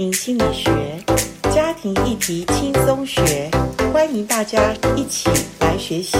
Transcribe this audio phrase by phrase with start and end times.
[0.00, 0.70] 心理学，
[1.52, 3.50] 家庭议题轻松学，
[3.92, 6.16] 欢迎大家一起来学习。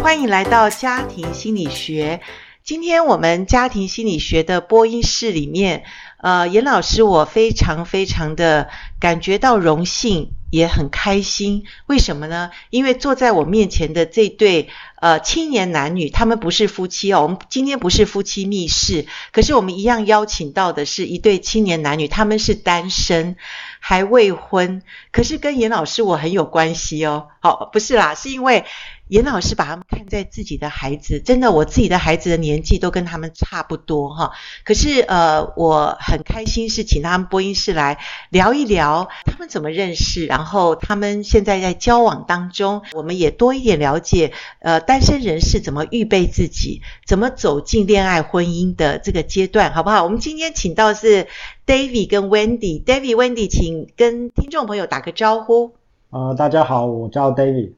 [0.00, 2.20] 欢迎来到家庭心理学。
[2.62, 5.82] 今天我们家庭心理学的播音室里面，
[6.18, 8.68] 呃，严老师，我非常非常的
[9.00, 10.30] 感觉到荣幸。
[10.50, 12.48] 也很开心，为什么呢？
[12.70, 14.68] 因为坐在我面前的这对
[15.04, 17.20] 呃青年男女，他们不是夫妻哦。
[17.24, 23.36] 我们今天不是夫妻密室，可是我们一样邀请到的是一对青年男女，他们是单身，
[23.80, 24.80] 还未婚，
[25.12, 27.28] 可是跟严老师我很有关系哦。
[27.40, 28.64] 好，不是啦，是因为。
[29.08, 34.32] 严老师把他们看在自己的孩子，真的，我自己的孩子的年纪都跟他们差不多哈。
[34.64, 37.98] 可是呃，我很开心是请他们播音室来
[38.30, 50.04] 聊一聊他们怎么认识，然后他们现在在交往当中，我们也多一点了解呃单身人士怎么预备自己，怎么走进恋爱婚姻的这个阶段，好不好？
[50.04, 51.26] 我们今天请到是
[51.66, 55.74] David 跟 Wendy，David Wendy，请跟听众朋友打个招呼。
[56.10, 57.72] 呃，大家好，我叫 David。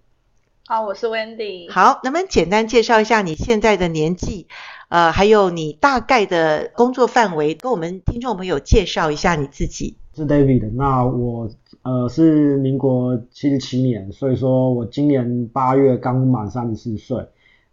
[0.67, 1.73] 好，我是 Wendy。
[1.73, 4.47] 好，能不能简单介绍一下你现在的年纪，
[4.91, 9.97] 呃，还有你大概的工作范围，跟我们听众朋友介绍一下你自己。
[10.17, 11.51] 是 David，那我
[11.83, 17.27] 呃是民国七十七年，所以说我今年八月刚满三十四岁。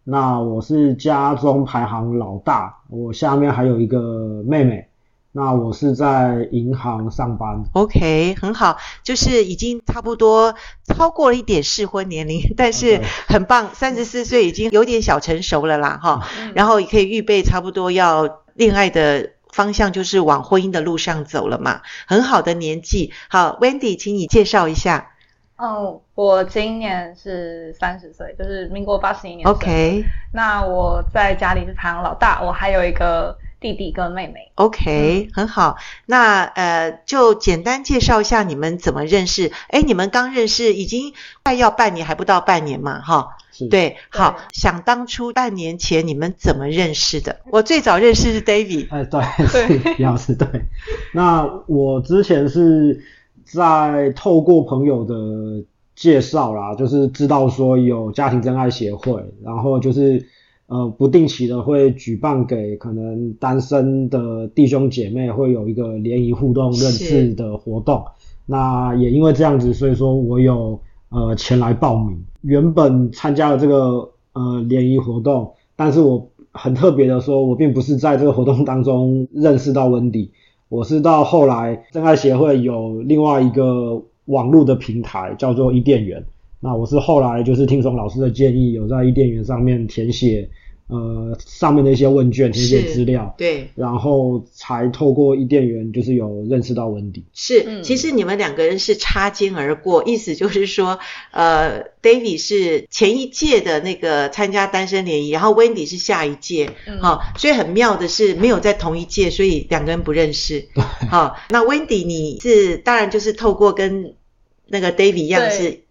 [0.06, 4.88] 那我是家中排行老大，我下面还有一个妹妹。
[5.36, 23.12] 那我是在银行上班，OK，很好，就是已经差不多超过了一点适婚年龄， 但是很棒，三十四岁已经有点小成熟了啦，哈、嗯，然后也可以预备差不多要恋爱的方向，就是往婚姻的路上走了嘛，很好的年纪。
[23.28, 25.12] 好，Wendy，请你介绍一下。
[25.56, 30.04] 嗯，我今年是三十岁，就是民国八十一年，OK。
[30.32, 33.38] 那我在家里是排行老大，我还有一个。
[33.64, 35.78] 弟弟跟妹妹，OK，、嗯、很好。
[36.04, 39.50] 那呃，就简单介绍一下你们怎么认识。
[39.68, 43.38] 哎，你们刚认识已经快要半年，还不到半年嘛，哈。
[43.58, 44.36] 对，对，好。
[44.52, 47.40] 想当初半年前你们怎么认识的？
[47.50, 48.88] 我最早认识是 David。
[48.90, 50.46] 哎，对，是，杨老师对。
[51.14, 53.02] 那我之前是
[53.46, 55.64] 在透过朋友的
[55.96, 60.28] 介绍啦，就是知道说有家庭真爱协会，然后就是。
[60.66, 68.02] 呃，不定期的会举办给可能单身的弟兄姐妹会有一个联谊互动认识的活动。
[68.46, 70.80] 那也因为这样子，所以说我有
[71.10, 72.24] 呃前来报名。
[72.40, 80.30] 原本参加了这个呃联谊活动，但是我很特别的说，我并不是在这个活动当中认识到温迪，
[80.68, 86.24] 我是到后来真爱协会有另外一个网络的平台叫做伊甸缘。
[86.64, 90.48] 那我是后来就是听从老师的建议，有在伊甸园上面填写
[90.86, 97.22] 呃上面的一些问卷，填写资料，对，然后才透过伊甸园就是有认识到温迪。
[97.34, 100.98] 是，嗯、其实你们两个人是擦肩而过，意思就是说，
[101.32, 110.66] 呃，David 是前一届的那个参加单身联谊，然后温迪是下一届，好、嗯哦，所以很妙的是没有在同一届，所以两个人不认识。
[111.10, 114.14] 好、哦，那温迪你是当然就是透过跟
[114.66, 115.83] 那个 David 一样是。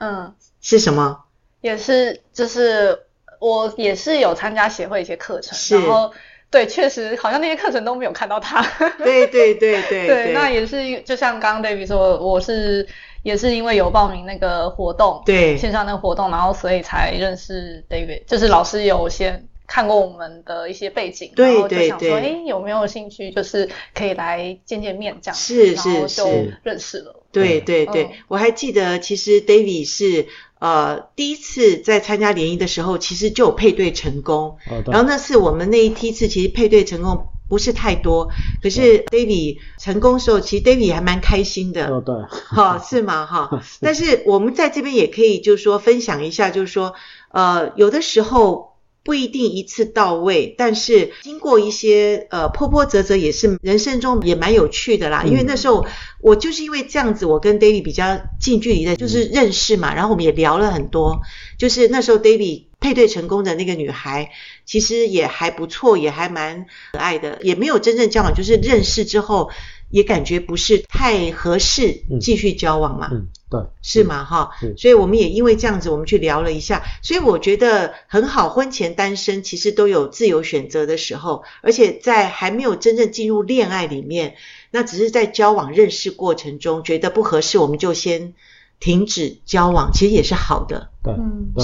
[0.00, 1.24] 嗯，是什么？
[1.60, 2.98] 也是，就是
[3.38, 6.12] 我也是有参加协会一些课程，然后
[6.50, 8.60] 对，确实好像那些课程都没有看到他。
[8.98, 12.88] 对对对对 对，那也是，就像刚刚 David 说，我是
[13.22, 27.22] 也是因为有报名那个活动，对，线上那个活动，然后所以才认识 David，就是老师有先看过我们的一些背景，对然后就想说，哎，有没有兴趣，就是可以来见见面这样子，是是是，认识了。
[27.30, 30.26] 对对对、嗯，我还记得，其实 David 是
[30.58, 34.56] 呃第一次在参加联谊的时候，其实就有配对成功。
[34.68, 38.28] 哦、然后那次我们那一梯次其实配对成功不是太多，
[38.60, 41.86] 可是 David 成功的时候，其实 David 还蛮开心的。
[41.86, 43.24] 哦对，哈、 哦、是吗？
[43.24, 46.94] 哈， 但是我们在这边也可以就是说分享一下，就是说
[47.30, 48.69] 呃有的时候。
[49.02, 55.24] 不一定一次到位，但是经过一些呃波波折折，也是人生中也蛮有趣的啦。
[55.24, 55.86] 因为那时候
[56.20, 61.22] 我就是因为这样子，我跟 David 比较近距离的，就是认识嘛，然后我们也聊了很多。
[61.58, 64.30] 就是那时候 David 配对成功的那个女孩，
[64.64, 69.50] 其实也还不错，也还蛮可爱的，也没有真正交往，就是认识之后。
[69.90, 74.24] 也感觉不是太合适继续交往嘛，嗯，嗯，对，是吗？
[74.24, 78.48] 哈，所以我们也因为这样子，我们去聊了一下，所以我觉得很好。
[78.48, 84.36] 婚前单身其实都有自由选择的时候，而且在还没有真正进入恋爱里面，
[84.70, 88.34] 那只是在交往认识过程中觉得不合适，我们就先
[88.78, 91.14] 停止交往，其实也是好的，对，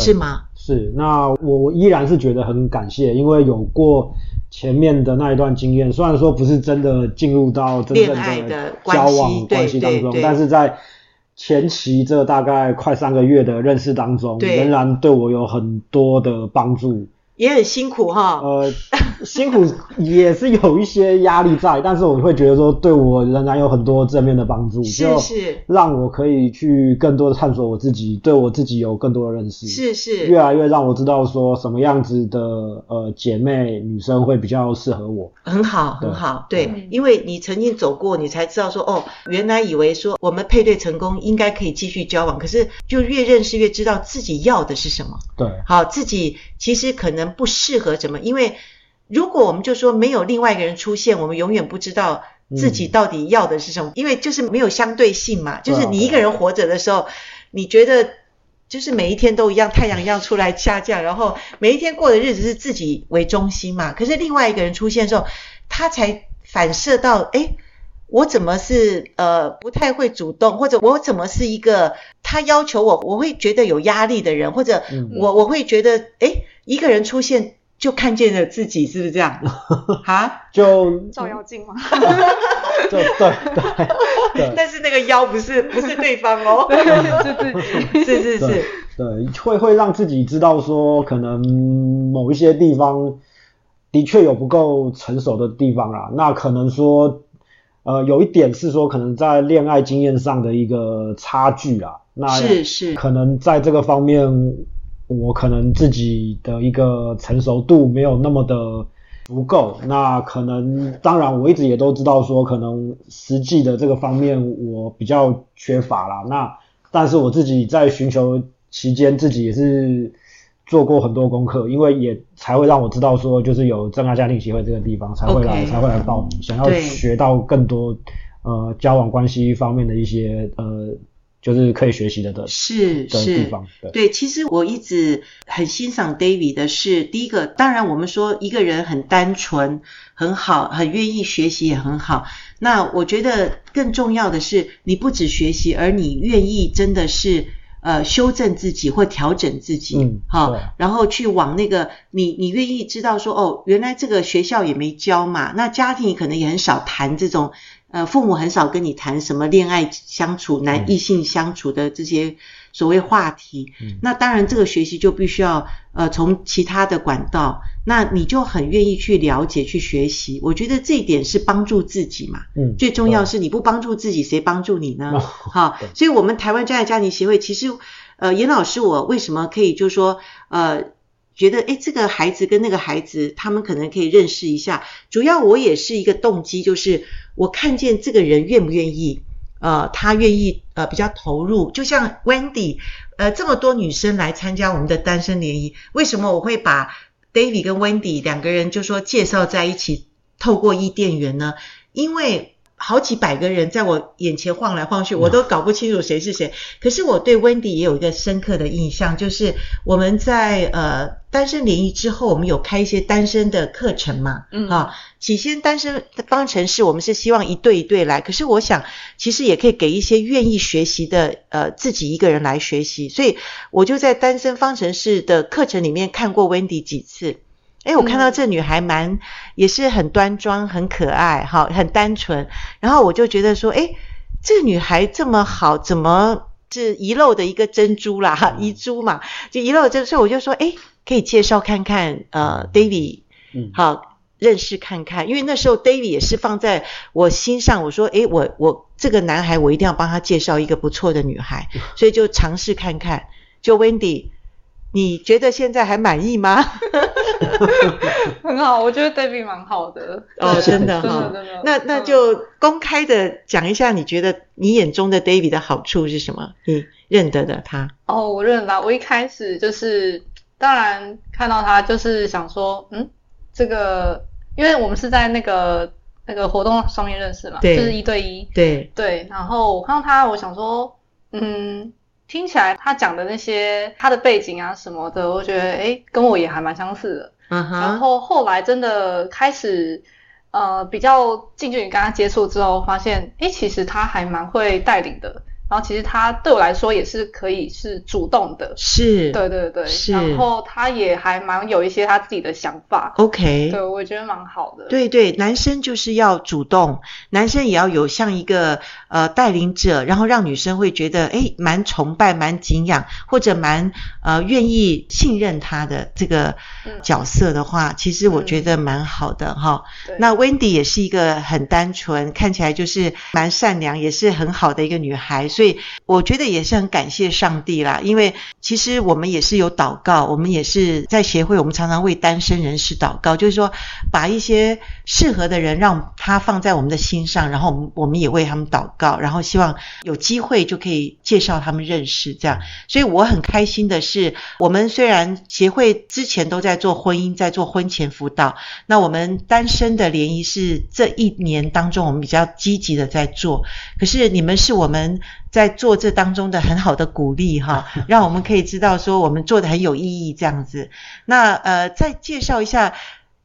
[0.01, 0.49] 是吗？
[0.67, 0.93] 是。
[0.97, 4.13] 那我依然是觉得很感谢，因为有过
[4.51, 8.17] 前面的那一段经验，虽然说不是真的进入到真正
[8.49, 10.77] 的交往关系当中，但是在
[11.37, 17.07] 前期这大概快三个月的认识当中，仍然对我有很多的帮助。
[17.37, 18.73] 也很辛苦哈，呃，
[19.25, 19.65] 辛苦
[19.99, 32.41] 也是有一些压力在，但是我会觉得说，对我仍然有很多正面的帮助，是是，让我可以去更多的探索我自己，对我自己有更多的认识，是是，越来越让我知道说什么样子的
[32.87, 47.26] 呃姐妹女生会比较适合我，很好很好，对，对，因为你曾经走过，你才知道说哦，原来以为说我们配对成功应该可以继续交往，可是就越认识越知道自己要的是什么，对，好，自己其实可能。
[47.35, 48.19] 不适合怎么？
[48.21, 48.57] 因为
[49.09, 52.25] 如果我们就说没有另外一个人出现，我们永远不知道
[52.57, 53.91] 自己到底要的是什么。
[53.91, 57.07] 嗯、因为就是没有相对性嘛，就是你一个人活着的时候，
[57.51, 58.11] 你觉得
[58.69, 63.93] 就是每一天都一样，太阳一样出来下降，然后每一天过的日子是自己为中心嘛。
[63.93, 65.27] 可是另外一个人出现的时候，
[65.69, 67.57] 他才反射到，诶，
[68.09, 74.83] 我怎么是呃不太会主动，或者我怎么是一个他要求我，我会觉得有压力的人，或者
[75.19, 76.45] 我我会觉得诶。
[76.67, 79.39] 一个人出现就看见了自己，是不是这样？
[80.03, 81.77] 哈，就照妖镜吗？
[82.91, 83.33] 对对
[84.35, 86.67] 对， 但是那个妖不是不是对方哦，
[87.23, 87.53] 是自
[87.95, 88.65] 己，是是是，
[88.97, 91.41] 对，会会让自己知道说，可能
[92.13, 93.17] 某一些地方
[93.93, 96.11] 的确有不够成熟的地方啦。
[96.15, 97.23] 那可能说，
[97.87, 101.93] 呃，有一点是说，可能在恋爱经验上的一个差距啊。
[102.13, 104.55] 那是是，可能在这个方面。
[105.09, 108.85] 我可能自己的一个成熟度没有那么的
[109.27, 116.25] 足够，那可能当然我一直也都知道说，可能实际的这个方面我比较缺乏啦。
[116.29, 116.53] 那
[116.91, 120.13] 但是我自己在寻求期间，自己也是
[120.67, 125.71] 做过很多功课，因为也才会让我知道说，就是有正爱家庭协会这个地方才会来、okay.
[125.71, 127.97] 才会来报名，想要学到更多
[128.43, 130.95] 呃交往关系方面的一些呃。
[131.43, 139.81] 就是可以学习的的是的地方，对，对，其实我一直很欣赏 David 的是，第一个，当然我们说一个人很单纯，
[140.15, 142.25] 很好，很愿意学习也很好。
[142.59, 147.45] 那我觉得更重要的是，你不止学习，而你愿意真的是
[147.87, 157.53] 呃修正自己或调整自己，嗯，好，然后去往那个你你愿意知道说，哦，原来这个学校也没教嘛，那家庭可能也很少谈这种。
[157.93, 162.35] 呃，父母很少跟你谈什么恋爱相处、男异性相处的这些
[162.77, 163.73] 所谓话题。
[163.81, 163.97] 嗯。
[164.03, 170.41] 那当然，这个学习就必须要呃从其他的管道，那你就很愿意去了解、去学习。
[170.43, 172.41] 我觉得这一点是帮助自己嘛。
[172.55, 172.77] 嗯。
[172.77, 175.19] 最重要是你不帮助自己，谁帮助你呢？
[175.19, 177.69] 好，所以我们台湾真爱家庭协会其实
[178.19, 180.21] 呃，严老师，我为什么可以就说
[180.51, 180.95] 呃。
[181.39, 184.85] 觉得诶，这个孩子跟那个孩子，他们可能可以认识一下。
[185.11, 189.21] 主要我也是一个动机，就是我看见这个人愿不愿意，
[189.59, 191.71] 呃，他愿意呃比较投入。
[191.71, 192.79] 就像 Wendy，
[193.17, 196.97] 呃，这么多女生来参加我们的单身联谊，为什么我会把
[197.33, 200.09] David 跟 Wendy 两个人就说介绍在一起，
[200.39, 201.55] 透过伊甸园呢？
[201.93, 206.53] 因为好几百个人在我眼前晃来晃去，我都搞不清楚谁是谁。
[206.79, 218.85] 可是我对 Wendy 也有一个深刻的印象，就是我们在呃单身联谊之后，我们有开一些单身的课程嘛，嗯，啊，起先单身方程式我们是希望一对一对来，可是我想
[219.17, 223.39] 其实也可以给一些愿意学习的呃自己一个人来学习，所以
[223.71, 227.39] 我就在单身方程式的课程里面看过 Wendy 几次。
[227.87, 229.19] 诶，我看到这女孩蛮、嗯、
[229.55, 232.49] 也是很端庄、很可爱，哈，很单纯。
[232.81, 233.91] 然后我就觉得说，哎，
[234.43, 238.35] 这女孩这么好，怎么是遗漏的一个珍珠啦？
[238.35, 240.11] 哈，遗珠嘛，就遗漏的珍珠。
[240.11, 240.75] 所以我就说，哎，
[241.07, 243.23] 可以介绍看看，呃，David，
[243.55, 245.29] 嗯，好，认识看看。
[245.29, 253.29] 因为那时候 David 也是放在我心上，我说，哎，我我这个男孩，我一定要帮他介绍一个不错的女孩， 所以就尝试看看。
[253.63, 254.31] 就 Wendy，
[254.97, 256.57] 你觉得现在还满意吗？
[258.43, 261.31] 很好，我觉得 David 蛮好的哦，真的哈，
[261.65, 266.55] 那那就公开的讲一下，你觉得你眼中的 David 的好处是什么？
[266.65, 267.91] 你认得的他？
[268.07, 270.23] 哦，我认得，我一开始就是，
[270.57, 273.07] 当然看到他就是想说，嗯，
[273.53, 274.25] 这个，
[274.55, 275.93] 因为我们是在那个
[276.25, 280.97] 那个活动上面认识嘛，就是一对一，对对，然后我看到他，我想说，
[281.33, 281.93] 嗯。
[282.29, 287.33] 听起来他讲的那些他的背景啊什么的，我觉得诶跟我也还蛮相似的。
[287.49, 287.81] 嗯哼。
[287.81, 290.03] 然后后来真的开始
[290.51, 295.43] 呃比较近距离跟他接触之后，发现诶其实他还蛮会带领的。
[295.69, 300.13] 然后其实他对我来说也是可以是主动的，是，对对对，是。
[300.13, 304.87] 然后他也还蛮有一些他自己的想法，OK，对，我觉得蛮好的。
[304.87, 316.57] 对对，男生就是要主动，男生也要有像一个呃带领者，然后让女生会觉得诶蛮崇拜、蛮敬仰，或者蛮呃愿意信任他的这个
[317.03, 319.85] 角色的话，嗯、其实我觉得蛮好的哈。
[320.09, 325.49] 嗯、那 Wendy 也是一个很单纯，看起来就是蛮善良，也是很好的一个女孩。
[325.49, 333.73] 所以我觉得也是很感谢上帝啦，因为其实我们也是有祷告，我们也是在协会，我们常常为单身人士祷告，就是说
[334.11, 342.61] 把一些适合的人让他放在我们的心上，然后我们我们也为他们祷告，然后希望有机会就可以介绍他们认识这样。
[342.89, 353.65] 所以我很开心的是，我们虽然协会之前都在做婚姻，在做婚前辅导，那我们单身的联谊是这一年当中我们比较积极的在做，
[353.99, 355.21] 可是你们是我们。
[355.49, 360.91] 在做这当中的很好的鼓励哈， 让我们可以知道说我们做的很有意义这样子。
[361.25, 362.93] 那呃，再介绍一下，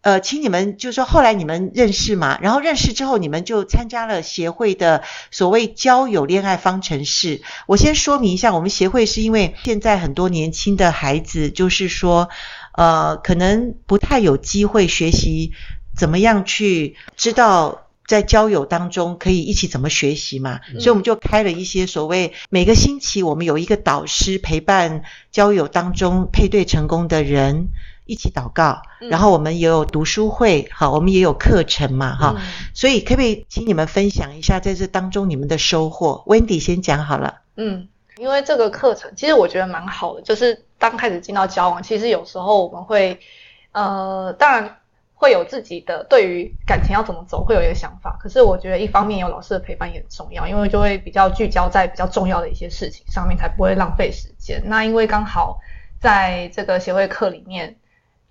[0.01, 7.41] 呃，请你们就说后来你们认识嘛，然后认识之后你们就参加了协会的所谓交友恋爱方程式。
[7.67, 12.29] 我先说明一下，我们协会是因为现在很多年轻的孩子就是说，
[12.73, 15.53] 呃，可能不太有机会学习
[15.95, 17.87] 怎么样去知道。
[18.07, 20.59] 在交友当中可以一起怎么学习嘛？
[20.79, 27.69] 所以我们就开了一些所谓每个星期我们有一个导师陪伴交友当中配对成功的人
[28.05, 32.35] 一起祷告，然后我们也有读书会，好，我们也有课程嘛，哈。
[32.73, 37.41] 所以可不可以请你们分享一下在这当中你们的收获？Wendy 先讲好了。
[37.55, 43.19] 嗯，因为这个课程其实我觉得蛮好的，就是刚开始进到交往，其实有时候我们会
[43.71, 44.77] 呃，当然。
[45.13, 48.17] 会有自己的对于感情要怎么走，会有一个想法。
[48.19, 54.59] 可是我觉得一方面有老师的陪伴也很重要，因为就会比较聚焦在比较重要的一些事情上面，才不会浪费时间。
[54.65, 55.59] 那因为刚好
[55.99, 57.75] 在这个协会课里面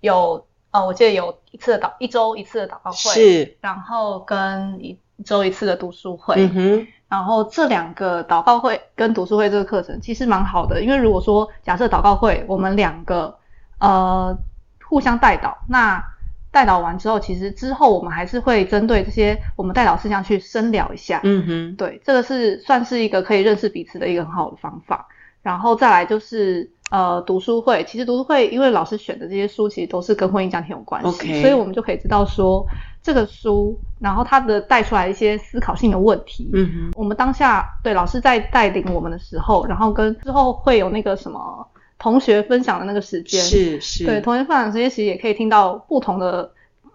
[0.01, 13.37] 有，呃，我记得有一次的祷，一周一次的祷告会，是，然后跟一周一次的读书会，嗯哼，然后这两个祷告会跟读书会这个课程其实蛮好的，因为如果说假设祷告会我们两个
[13.79, 14.37] 呃
[14.83, 16.03] 互相带导，那
[16.51, 21.21] 带导完之后，其实之后我们还是会针对这些我们带导事项去深聊一下。
[21.23, 25.07] 嗯哼，对，这个是算是一个可以认识彼此的一个很好的方法。
[25.41, 32.63] 然后再来就是呃读书会，其实读书会因为老师选的这些书其实都是跟婚姻家庭有关系.所以我们就可以知道说
[33.01, 36.51] 这个书，然后它的带出来一些思考性的问题。
[36.53, 41.67] 嗯哼，我们当下对老师在带领我们的时候，然后跟之后会有那个什么。
[42.03, 46.51] 同学分享的那个时间是是，对，同学分享的时间其实也可以听到不同的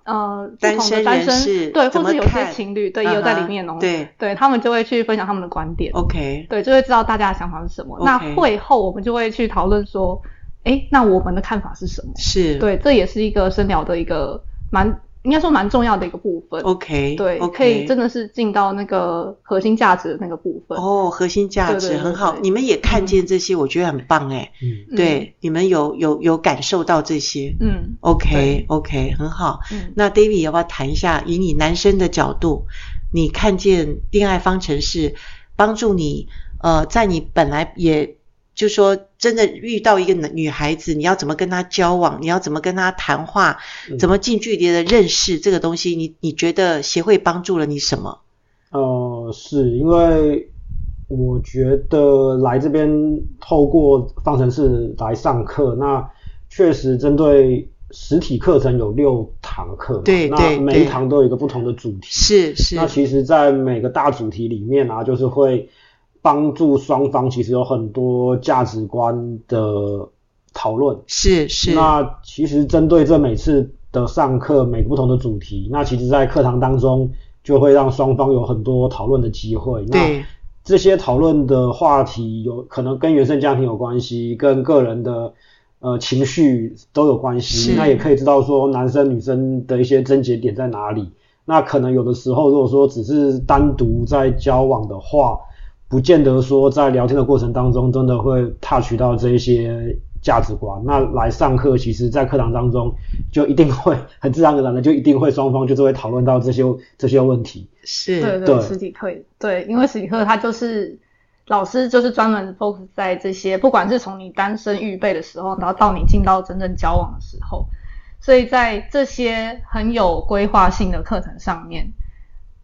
[0.07, 1.35] 呃不同的单身
[1.73, 7.99] 对，或者有些情侣对也有在里面哦，对对，他们就会去分享他们的观点，OK，对，就会知道大家的想法是什么。
[8.05, 10.23] 那会后我们就会去讨论说，
[10.65, 12.13] 诶，那我们的看法是什么？
[12.17, 15.01] 是对，这也是一个深聊的一个蛮。
[15.26, 17.50] 应该说蛮重要的一个部分，OK，对，okay.
[17.50, 20.78] 可以真的是进到那个核心价值的那个部分。
[20.78, 24.52] 哦，核心价值很好，你们也看见这些，嗯、我觉得很棒哎。
[24.62, 29.59] 嗯，对，你们有有有感受到这些，嗯，OK OK，很好。
[29.73, 32.66] 嗯，那 David 要不要谈一下，以你男生的角度，
[33.12, 35.16] 你看见恋爱方程式
[35.56, 36.28] 帮助你，
[36.62, 38.16] 呃，在你本来也。
[38.57, 42.21] 就说真的遇到一个女孩子，你要怎么跟她交往？
[42.23, 43.59] 你要怎么跟她谈话？
[43.99, 45.95] 怎么近距离的认识这个东西？
[45.95, 48.21] 你你觉得协会帮助了你什么？
[48.71, 50.51] 呃，是因为
[51.09, 52.91] 我觉得来这边
[53.41, 56.11] 透过方程式来上课，那
[56.49, 62.75] 确实针对实体课程有六堂课，对，那每一堂都有一个不同的主题，是是。
[62.75, 65.69] 那其实，在每个大主题里面啊，就是会。
[66.26, 70.09] 帮助双方其实有很多价值观的
[70.52, 71.73] 讨论，是是。
[71.73, 77.09] 那其实针对这每次的上课，每个不同的主题，那其实在课堂当中
[77.45, 79.85] 就会让双方有很多讨论的机会。
[79.87, 80.21] 那
[80.64, 85.33] 这些讨论的话题有可能跟原生家庭有关系，跟个人的
[85.78, 87.75] 呃情绪都有关系。
[87.76, 91.09] 那也可以知道说男生女生的一些症结点在哪里。
[91.45, 95.38] 那可能有的时候如果说只是单独在交往的话，
[95.88, 100.83] 不见得说在聊天的过程当中真的会 touch 到这一些价值观。
[100.85, 102.93] 那来上课，其实在课堂当中
[103.33, 106.64] 就一定会很自然而然的就一定会双方就是会讨论到这些
[106.99, 107.69] 这些问题。
[107.85, 110.99] 是，对对，对实体课对，因为实体课它就是
[111.47, 117.64] 老师就是专门 focus 在这些，不管是从你单身预备的时候，然后到你进到真正交往的时候，
[118.21, 121.93] 所以在这些很有规划性的课程上面，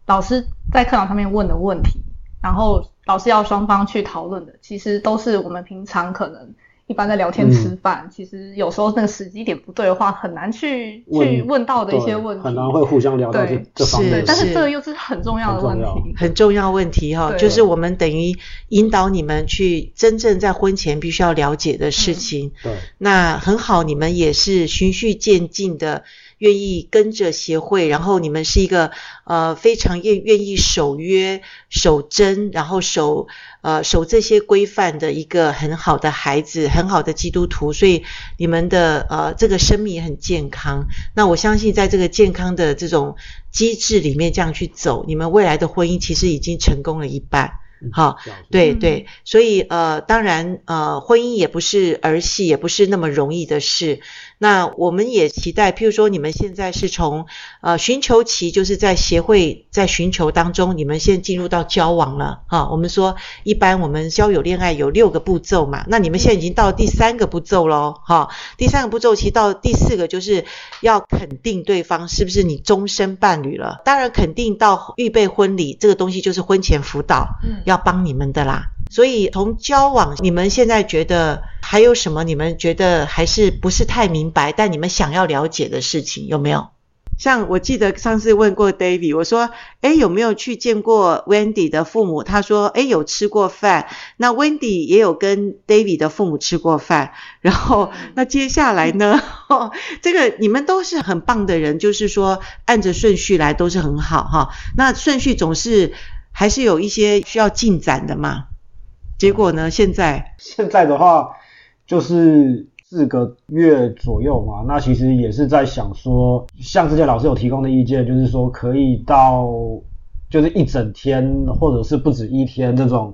[0.07, 2.01] 老师在课堂上面问的问题。
[2.41, 6.53] 然后老师要双方去讨论的，其实都是我们平常可能。
[6.85, 14.21] 一般在聊天吃饭，嗯、其实有时候那个时机点不对的话，很难去问去问到的一些问题，很难会互相聊到这这方面。
[14.27, 18.35] 但是这个又是很重要的问题，很重要问题哈，就是我们等于
[18.67, 22.51] 引导你们去真正在婚前必须要了解的事情。
[22.61, 26.03] 对、嗯，那很好，你们也是循序渐进的。
[26.43, 28.91] 愿意跟着协会，然后你们是一个
[29.23, 33.27] 呃非常愿愿意守约、守真，然后守
[33.61, 38.03] 呃守这些规范的一个很好的孩子，很好的基督徒，所以
[38.37, 40.87] 你们的呃这个生命也很健康。
[41.15, 43.15] 那我相信在这个健康的这种
[43.49, 47.53] 机制里面这样去走，你们未来的婚姻其实已经成功了一半。
[47.91, 48.15] 好，
[48.49, 53.99] 对对，所以呃，当然呃，婚姻也不是儿戏，也不是那么容易的事。
[54.43, 57.27] 那我们也期待，譬如说你们现在是从
[57.61, 62.67] 呃寻求期，就是在协会在寻求当中，你们现在进入到交往了哈。
[62.69, 68.27] 我们说一般我们交友恋爱有六个步骤嘛，那你们现在已经到第三个步骤喽哈。
[68.57, 70.43] 第三个步骤其实到第四个就是
[70.81, 73.81] 要肯定对方是不是你终身伴侣了。
[73.85, 78.71] 当然肯定到预备婚礼这个东西就是婚前辅导，嗯，要帮你们的啦。
[78.91, 82.23] 所以从交往，你们现在觉得还有什么？
[82.23, 86.67] 你们觉得还是不是太明白，但你们想要了解的事情有没有？
[87.17, 89.51] 像我记得上次问过 David，我说，
[89.81, 92.23] 诶，有没有去见过 Wendy 的父母？
[92.23, 93.87] 他说，诶，有吃过饭。
[94.17, 97.13] 那 Wendy 也有跟 David 的父母吃过饭。
[97.39, 99.21] 然后，那接下来呢？
[99.47, 104.49] 哦， 这个你们都是很棒的人，就是说按着顺序来都是很好哈。
[104.75, 105.93] 那顺序总是
[106.31, 108.45] 还是有一些需要进展的嘛。
[109.19, 109.69] 结果呢？
[109.69, 111.37] 现在现在的话，
[111.93, 114.63] 就是四个月左右嘛。
[114.67, 119.47] 那其实也是在想说，像之前老师有提供的意见，就是说可以到
[120.27, 123.13] 就是一整天，或者是不止一天这种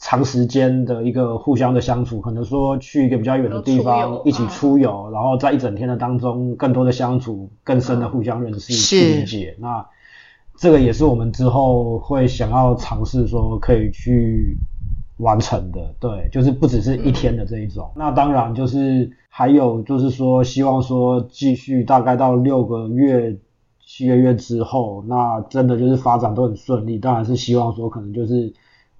[0.00, 2.20] 长时间的一个互相的相处。
[2.20, 9.54] 可能说去一个比较远的地方一起出游，然后在一整天的当中，更多的相处，更深的互相认识、去理解。
[9.60, 9.86] 那
[10.56, 14.58] 这个也是我们之后会想要尝试说可以去。
[15.18, 17.90] 完成的，对，就是不只是一天的这一种。
[17.94, 23.34] 嗯、那当然就是还有就是说，希望说继续大概到六个月、
[23.86, 26.98] 七个月之后，那真的就是发展都很顺利。
[26.98, 28.52] 当然是希望说，可能就是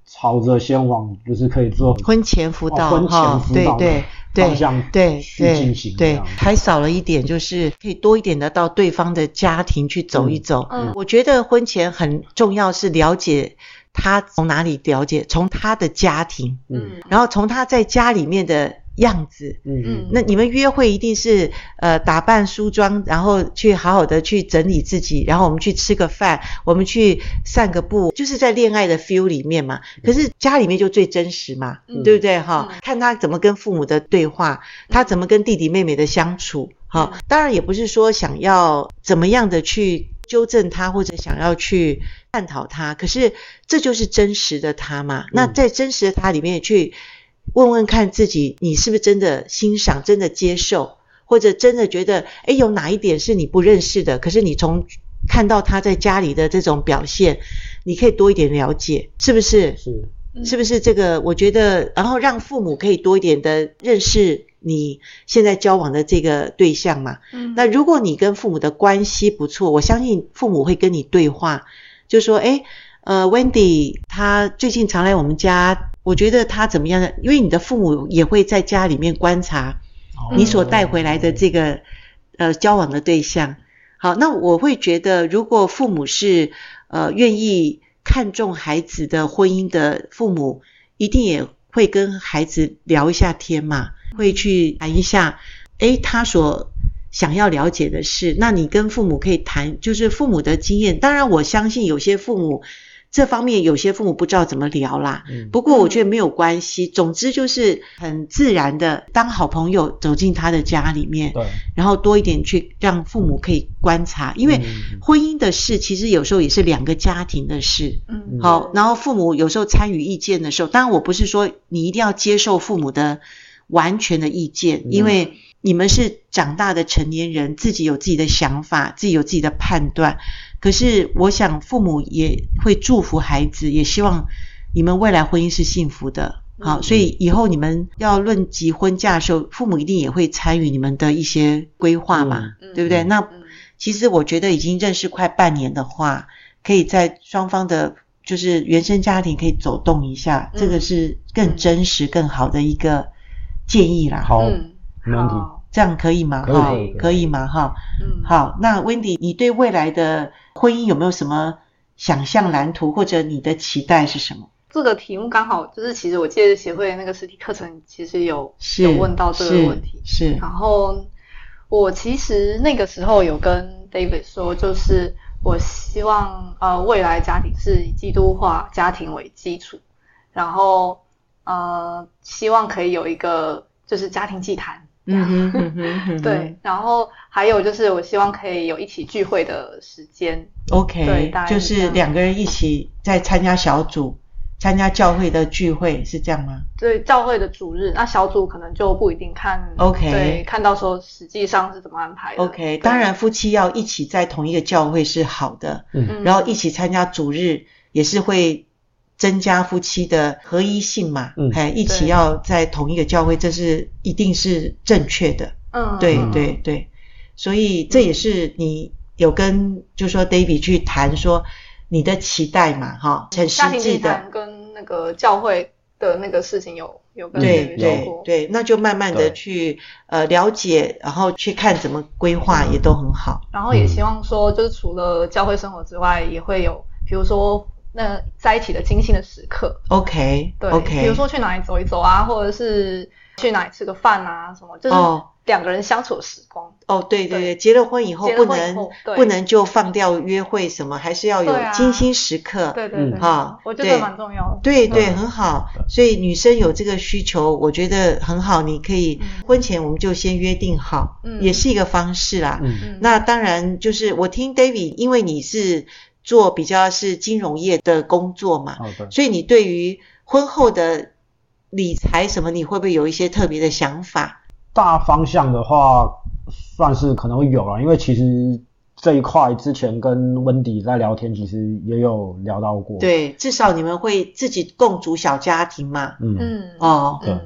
[0.07, 4.03] 朝着先往就是可以做婚前辅导、婚前辅导的
[4.33, 6.19] 方向对去进行对对。
[6.19, 10.67] 对，还少了一点，就是可以多一点的到对方的家庭去走一走。
[10.71, 13.57] 嗯，我觉得婚前很重要是了解。
[13.97, 15.25] 他从哪里了解？
[15.27, 19.83] 从他的家庭，嗯，然后从他在家里面的样子，嗯。
[19.85, 29.81] 嗯，那你们约会一定是呃打扮梳妆，然后去好好的去整理自己，然后我们去吃个饭，我们去散个步，就是在恋爱的 feel 里面嘛。
[30.05, 32.39] 可是家里面就最真实嘛，嗯、对不对？
[32.39, 32.69] 哈？
[32.71, 40.11] 嗯、看他怎么跟父母的对话，他怎么跟弟弟妹妹的相处，哈、嗯，当然也不是说想要怎么样的去。
[40.29, 43.33] 纠正他，或者想要去探讨他，可是
[43.67, 45.25] 这就是真实的他嘛。
[45.27, 46.95] 嗯、那在真实的他里面去
[47.55, 54.19] 问问看自己，你是不是真的欣赏、真的接受，或者真的觉得，诶，有哪一点是你不认识的？
[54.19, 54.87] 可是你从
[55.29, 57.41] 看到他在家里的这种表现，
[57.85, 59.77] 你可以多一点了解，是不是？
[59.77, 60.09] 是。
[60.45, 61.23] 是不是这个？
[61.23, 67.19] 我觉得，然后让父母可以多一点的认识你现在交往的这个对象嘛。
[67.33, 67.55] 嗯。
[67.57, 71.65] 那如果你跟父母的关系不错，我相信父母会跟你对话，
[72.09, 72.65] 就说：“诶，
[73.03, 77.11] 呃，Wendy，他最近常来我们家，我觉得他怎么样呢？
[77.23, 79.81] 因为你的父母也会在家里面观察
[80.37, 81.83] 你所带回来的这个、嗯、
[82.39, 83.57] 呃交往的对象。
[83.99, 86.53] 好，那我会觉得，如果父母是
[86.89, 87.81] 呃愿意。
[88.09, 90.63] 看重孩子的婚姻的父母，
[90.97, 95.39] 一定也会跟孩子聊一下天嘛，会去谈一下，
[95.79, 96.73] 诶，他所
[97.11, 98.35] 想要了解的事。
[98.39, 100.99] 那你跟父母可以谈，就是父母的经验。
[100.99, 102.63] 当然，我相信有些父母。
[103.13, 106.87] 这方面有些父母不知道怎么聊啦，不过我觉得没有关系。
[106.87, 114.61] 总之就是很自然的当好朋友走进他的家里面，对，然后多一点去让父母可以观察，因为
[115.01, 123.21] 婚姻的事其实有时候也是两个家庭的事，嗯，好，然后父母有时候参与意见的时候，当然我不是说你一定要接受父母的
[123.69, 130.19] 完全的意见，因为你们是长大的成年人，自己有自己的想法，自己有自己的判断。
[130.61, 134.27] 可是，我想父母也会祝福孩子，也希望
[134.75, 136.43] 你们未来婚姻是幸福的。
[136.59, 143.05] 好，所以以后你们要论及婚嫁的时候，父母一定也会参与你们的一些规划嘛，对不对？
[143.05, 143.29] 那
[143.77, 146.29] 其实我觉得已经认识快半年的话，
[146.65, 153.09] 可以在双方的就是原生家庭可以走动一下，嗯、这个是更真实、更好的一个
[153.67, 154.23] 建议啦。
[154.27, 154.75] 好，嗯、
[155.05, 155.35] 没问题，
[155.71, 156.43] 这样可以吗？
[156.47, 157.47] 哈，可以吗？
[157.47, 161.59] 哈，嗯，好，那 Wendy，你对未来的婚姻有没有什么
[161.97, 164.49] 想象蓝图，或者你的期待是什么？
[164.71, 171.05] 这个题目刚好就是，其实我借着协会那个实体课程，其实有有问到这个问题，是，是然后
[171.69, 175.15] 我其实那个时候有跟 David 说，就是。
[175.45, 179.79] 我希望呃未来家庭是以基督化家庭为基础，
[180.33, 180.99] 然后
[181.47, 194.19] 呃希望可以有一个就是家庭祭坛，嗯哼嗯哼， 对，然后还有就是我希望可以有一起聚会的时间，OK，对，就是两个人一起在参加小组。
[194.59, 196.63] 参加教会的聚会是这样吗？
[196.79, 199.63] 对，教会的主日，那小组可能就不一定看。
[199.77, 202.43] OK，对，看到时候实际上是怎么安排的。
[202.43, 208.66] OK，当然夫妻要一起在同一个教会是好的，嗯，然后一起参加主日也是会
[209.17, 215.53] 增加夫妻的合一性嘛，嗯，哎，一起要在同一个教会，这是一定是正确的。
[215.73, 216.89] 嗯，对对对，
[217.37, 221.45] 所以这也是你有跟就说 David 去谈说。
[221.89, 233.41] 你的期待嘛，哈，很实际的，跟那个教会的那个事情有有跟对对对，那就慢慢的去呃了解，然后去看怎么规划也都很好。
[233.53, 237.65] 然后也希望说，就是除了教会生活之外，也会有比如说
[237.97, 239.81] 那在一起的精心的时刻。
[239.89, 244.97] OK，对，OK，比如说去哪里走一走啊，或者是去哪里吃个饭啊，什么就是。
[245.47, 246.75] 两个人相处的时光。
[246.89, 248.77] 哦，对对对，结了婚以后不能
[249.15, 255.69] 不能就放掉约会什么，还是要有精心时刻，对对对，哈，我觉得蛮重要的，对对，很好。
[255.89, 262.61] 所以女生有这个需求，我觉得很好，你可以婚前我们就先约定好，也是一个方式啦。
[263.01, 265.87] 那当然就是我听 David，因为你是
[266.27, 268.77] 做比较是金融业的工作嘛，
[269.13, 271.13] 所以你对于婚后的
[271.71, 274.43] 理财什么，你会不会有一些特别的想法？
[274.73, 276.11] 大方向的话，
[276.51, 278.61] 算是可能会有了，因为其实
[278.97, 282.99] 这一块之前跟温迪在聊天，其实也有聊到过。
[282.99, 286.17] 对，至少你们会自己共组小家庭嘛。
[286.21, 287.39] 嗯嗯哦，对，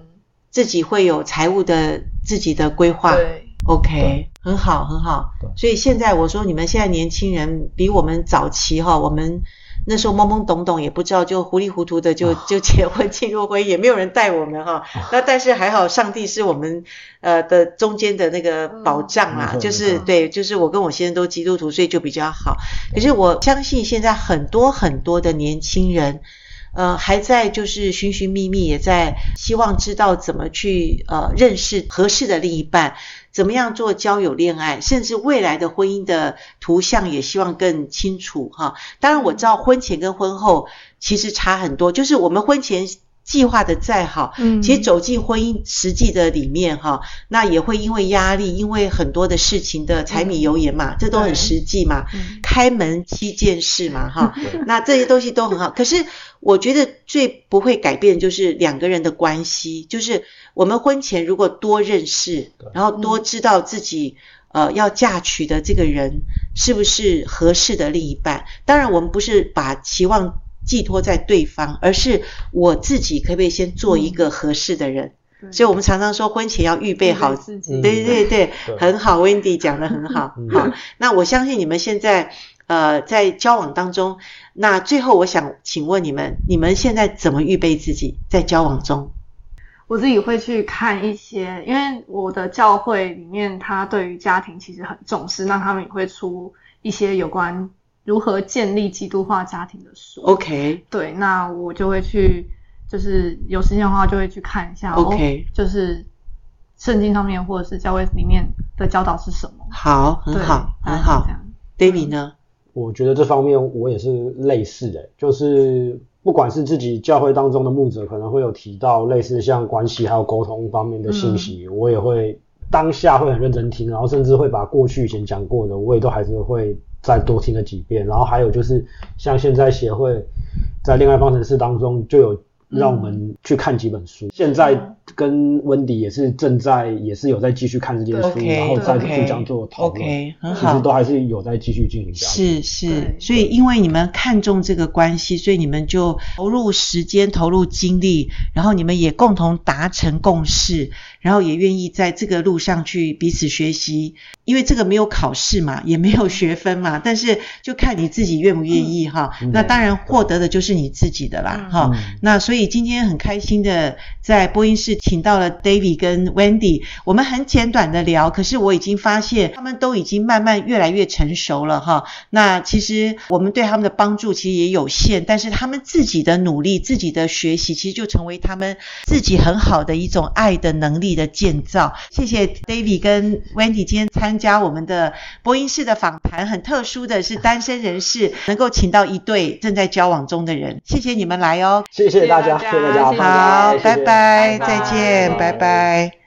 [0.50, 3.14] 自己会有财务的自己的规划。
[3.14, 5.32] 对，OK，很好很好。
[5.56, 9.42] 所以现在我说你们现在年轻人比我们早期哈，我们。
[9.86, 14.82] 那时候懵懵懂懂也不知道，就糊里糊涂的就就结婚进入婚姻， 也没有人带我们哈。
[15.10, 16.84] 那但是还好，上帝是我们
[17.22, 22.58] 呃的中间的那个保障啦，就是对，就是我跟我先生都基督徒，所以就比较好。
[22.94, 26.20] 可是我相信现在很多很多的年轻人，
[26.72, 32.96] 呃，还在就是寻寻觅觅，也在希望知道怎么去呃认识合适的另一半。
[33.32, 38.74] 怎么样做交友恋爱，甚至未来的婚姻的图像也希望更清楚哈。
[38.98, 40.66] 当然我知道婚前跟婚后
[40.98, 42.88] 其实差很多，就是我们婚前
[43.30, 52.06] 计划的再好，嗯，其实走进婚姻实际的里面哈，那也会因为压力，因为很多的事情的柴米油盐嘛，这都很实际嘛，
[52.42, 54.34] 开门七件事嘛哈，
[54.66, 55.70] 那这些东西都很好。
[55.70, 56.04] 可是
[56.40, 60.24] 我觉得最不会改变就是两个人的关系，就是。
[60.52, 64.16] 我们婚前如果多认识，然后多知道自己
[64.48, 66.22] 呃要嫁娶的这个人
[66.56, 68.44] 是不是合适的另一半。
[68.64, 70.40] 当然，我们不是把期望
[70.70, 75.14] 寄托在对方，而是我自己可不可以先做一个合适的人？
[75.50, 77.82] 所以我们常常说婚前要预备好自己。
[77.82, 80.36] 对对对，很好，Wendy 讲的很好。
[80.52, 82.30] 好，那我相信你们现在
[82.68, 84.18] 呃在交往当中，
[84.52, 89.10] 那最后我想请问你们，你们现在怎么预备自己在交往中？
[89.88, 97.68] 我自己会去看一些，因为我的教会里面，他对于家庭其实很重视，那他们也会出一些有关
[98.04, 100.20] 如何建立基督化家庭的书。
[100.22, 102.46] OK，对，那我就会去，
[102.88, 104.94] 就是有时间的话就会去看一下。
[104.94, 106.04] OK，就是
[106.76, 109.64] 圣经上面或者是教会里面的教导是什么？
[109.70, 111.26] 好，很好，很好。
[111.78, 112.32] David 呢？
[112.72, 116.00] 我觉得这方面我也是类似的，就是。
[116.22, 122.38] 不管是自己教会当中的牧者，可能会有提到类似像关系还有沟通方面的信息，嗯、我也会
[122.70, 128.06] 当下会很认真听，然后甚至会把过去以前讲过的，我也都还是会再多听了几遍。
[128.06, 128.84] 然后还有就是
[129.16, 130.24] 像现在协会
[130.84, 132.42] 在恋爱方程式当中就有。
[132.70, 134.28] 让我们去看几本书。
[134.32, 140.02] 现在跟温迪也是正在，也是有在继续看这件书，然后再去这样做讨论。
[140.02, 140.70] OK，很好。
[140.70, 142.14] 其实都还是有在继续进行。
[142.14, 159.30] 是是，所以因为你们看重这个关系，所以你们就投入时间、投入精力，然后你们也共同达成共识，然后也愿意在这个路上去彼此学习，因为这个没有考试嘛，也没有学分嘛，但是就看你自己愿不愿意哈。
[159.42, 161.90] 嗯、那当然获得的就是你自己的啦哈。
[161.92, 172.04] 嗯、那所以今天很开心的在播音室请到了 David 跟 Wendy，我们很简短的聊，可是我已经发现他们都已经慢慢越来越成熟了哈。
[172.30, 181.94] 那其实我们对他们的帮助其实也有限，但是他们自己的努力、自己的学习，其实就成为他们自己很好的一种爱的能力的建造。
[182.10, 190.80] 谢谢 David 跟 Wendy 今天参加我们的播音室的访谈，很特殊的是单身人士能够请到一对正在交往中的人。
[190.84, 196.19] 谢谢你们来哦，谢谢大家，谢谢大家，好，拜拜，再见，拜拜。